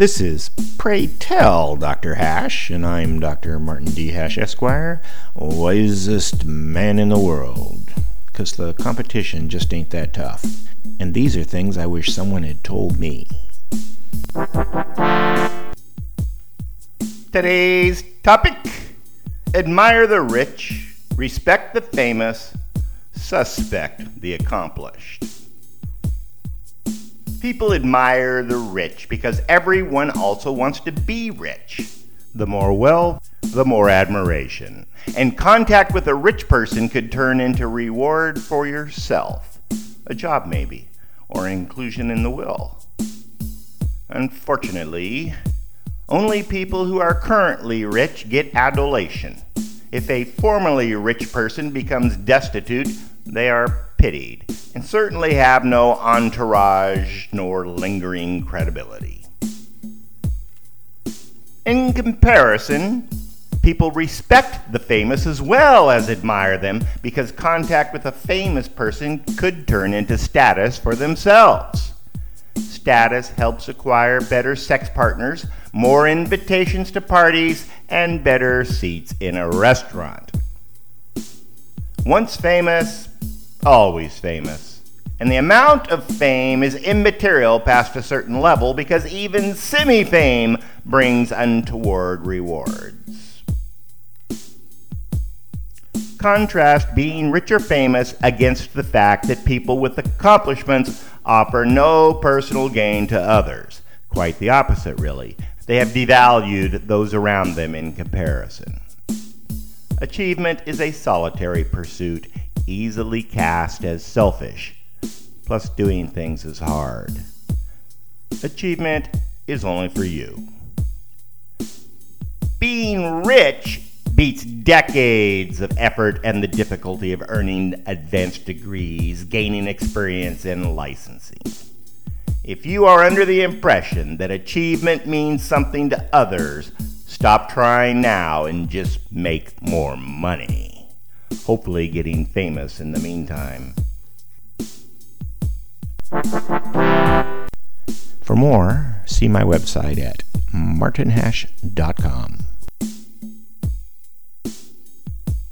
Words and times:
This 0.00 0.18
is 0.18 0.48
Pray 0.78 1.08
Tell 1.08 1.76
Dr. 1.76 2.14
Hash, 2.14 2.70
and 2.70 2.86
I'm 2.86 3.20
Dr. 3.20 3.58
Martin 3.58 3.90
D. 3.90 4.12
Hash, 4.12 4.38
Esquire, 4.38 5.02
wisest 5.34 6.46
man 6.46 6.98
in 6.98 7.10
the 7.10 7.18
world. 7.18 7.92
Because 8.24 8.52
the 8.52 8.72
competition 8.72 9.50
just 9.50 9.74
ain't 9.74 9.90
that 9.90 10.14
tough. 10.14 10.42
And 10.98 11.12
these 11.12 11.36
are 11.36 11.44
things 11.44 11.76
I 11.76 11.84
wish 11.84 12.14
someone 12.14 12.44
had 12.44 12.64
told 12.64 12.98
me. 12.98 13.28
Today's 17.30 18.02
topic 18.22 18.56
Admire 19.52 20.06
the 20.06 20.22
rich, 20.22 20.96
respect 21.14 21.74
the 21.74 21.82
famous, 21.82 22.56
suspect 23.12 24.22
the 24.22 24.32
accomplished. 24.32 25.39
People 27.40 27.72
admire 27.72 28.42
the 28.42 28.58
rich 28.58 29.08
because 29.08 29.40
everyone 29.48 30.10
also 30.10 30.52
wants 30.52 30.78
to 30.80 30.92
be 30.92 31.30
rich. 31.30 31.90
The 32.34 32.46
more 32.46 32.74
wealth, 32.74 33.30
the 33.40 33.64
more 33.64 33.88
admiration. 33.88 34.86
And 35.16 35.38
contact 35.38 35.94
with 35.94 36.06
a 36.06 36.14
rich 36.14 36.48
person 36.48 36.90
could 36.90 37.10
turn 37.10 37.40
into 37.40 37.66
reward 37.66 38.38
for 38.38 38.66
yourself. 38.66 39.58
A 40.06 40.14
job, 40.14 40.46
maybe, 40.46 40.90
or 41.30 41.48
inclusion 41.48 42.10
in 42.10 42.22
the 42.22 42.30
will. 42.30 42.78
Unfortunately, 44.10 45.32
only 46.10 46.42
people 46.42 46.84
who 46.84 47.00
are 47.00 47.14
currently 47.14 47.86
rich 47.86 48.28
get 48.28 48.54
adulation. 48.54 49.40
If 49.90 50.10
a 50.10 50.24
formerly 50.24 50.94
rich 50.94 51.32
person 51.32 51.70
becomes 51.70 52.18
destitute, 52.18 52.88
they 53.24 53.48
are 53.48 53.86
pitied 53.96 54.49
and 54.74 54.84
certainly 54.84 55.34
have 55.34 55.64
no 55.64 55.94
entourage 55.94 57.26
nor 57.32 57.66
lingering 57.66 58.44
credibility. 58.44 59.24
In 61.66 61.92
comparison, 61.92 63.08
people 63.62 63.90
respect 63.90 64.72
the 64.72 64.78
famous 64.78 65.26
as 65.26 65.42
well 65.42 65.90
as 65.90 66.08
admire 66.08 66.56
them 66.56 66.82
because 67.02 67.30
contact 67.32 67.92
with 67.92 68.06
a 68.06 68.12
famous 68.12 68.68
person 68.68 69.18
could 69.36 69.68
turn 69.68 69.92
into 69.92 70.16
status 70.16 70.78
for 70.78 70.94
themselves. 70.94 71.92
Status 72.56 73.28
helps 73.28 73.68
acquire 73.68 74.20
better 74.22 74.56
sex 74.56 74.88
partners, 74.88 75.46
more 75.72 76.08
invitations 76.08 76.90
to 76.90 77.00
parties, 77.00 77.68
and 77.88 78.24
better 78.24 78.64
seats 78.64 79.14
in 79.20 79.36
a 79.36 79.50
restaurant. 79.50 80.32
Once 82.06 82.36
famous, 82.36 83.09
always 83.64 84.18
famous. 84.18 84.80
And 85.20 85.30
the 85.30 85.36
amount 85.36 85.88
of 85.90 86.04
fame 86.04 86.62
is 86.62 86.74
immaterial 86.74 87.60
past 87.60 87.94
a 87.94 88.02
certain 88.02 88.40
level 88.40 88.72
because 88.72 89.06
even 89.06 89.54
semi 89.54 90.02
fame 90.02 90.56
brings 90.86 91.30
untoward 91.30 92.26
rewards. 92.26 93.42
Contrast 96.16 96.94
being 96.94 97.30
rich 97.30 97.50
or 97.50 97.58
famous 97.58 98.14
against 98.22 98.72
the 98.72 98.82
fact 98.82 99.28
that 99.28 99.44
people 99.44 99.78
with 99.78 99.98
accomplishments 99.98 101.06
offer 101.24 101.64
no 101.64 102.14
personal 102.14 102.68
gain 102.68 103.06
to 103.06 103.20
others. 103.20 103.82
Quite 104.08 104.38
the 104.38 104.50
opposite, 104.50 104.98
really. 104.98 105.36
They 105.66 105.76
have 105.76 105.88
devalued 105.88 106.86
those 106.86 107.14
around 107.14 107.54
them 107.54 107.74
in 107.74 107.92
comparison. 107.92 108.80
Achievement 109.98 110.62
is 110.66 110.80
a 110.80 110.92
solitary 110.92 111.62
pursuit 111.62 112.26
easily 112.70 113.22
cast 113.22 113.84
as 113.84 114.04
selfish, 114.04 114.74
plus 115.44 115.68
doing 115.70 116.08
things 116.08 116.44
is 116.44 116.60
hard. 116.60 117.12
Achievement 118.42 119.08
is 119.46 119.64
only 119.64 119.88
for 119.88 120.04
you. 120.04 120.48
Being 122.58 123.24
rich 123.24 123.82
beats 124.14 124.44
decades 124.44 125.60
of 125.60 125.72
effort 125.76 126.20
and 126.24 126.42
the 126.42 126.48
difficulty 126.48 127.12
of 127.12 127.22
earning 127.28 127.82
advanced 127.86 128.44
degrees, 128.44 129.24
gaining 129.24 129.66
experience, 129.66 130.44
and 130.44 130.76
licensing. 130.76 131.38
If 132.44 132.64
you 132.64 132.84
are 132.86 133.02
under 133.02 133.24
the 133.24 133.42
impression 133.42 134.16
that 134.18 134.30
achievement 134.30 135.06
means 135.06 135.42
something 135.42 135.90
to 135.90 136.08
others, 136.12 136.72
stop 137.06 137.50
trying 137.50 138.00
now 138.00 138.44
and 138.44 138.68
just 138.68 139.12
make 139.12 139.60
more 139.62 139.96
money 139.96 140.69
hopefully 141.50 141.88
getting 141.88 142.24
famous 142.24 142.78
in 142.78 142.92
the 142.92 143.00
meantime. 143.00 143.74
For 148.20 148.36
more, 148.36 149.02
see 149.04 149.26
my 149.26 149.42
website 149.42 149.98
at 149.98 150.22
martinhash.com. 150.52 152.49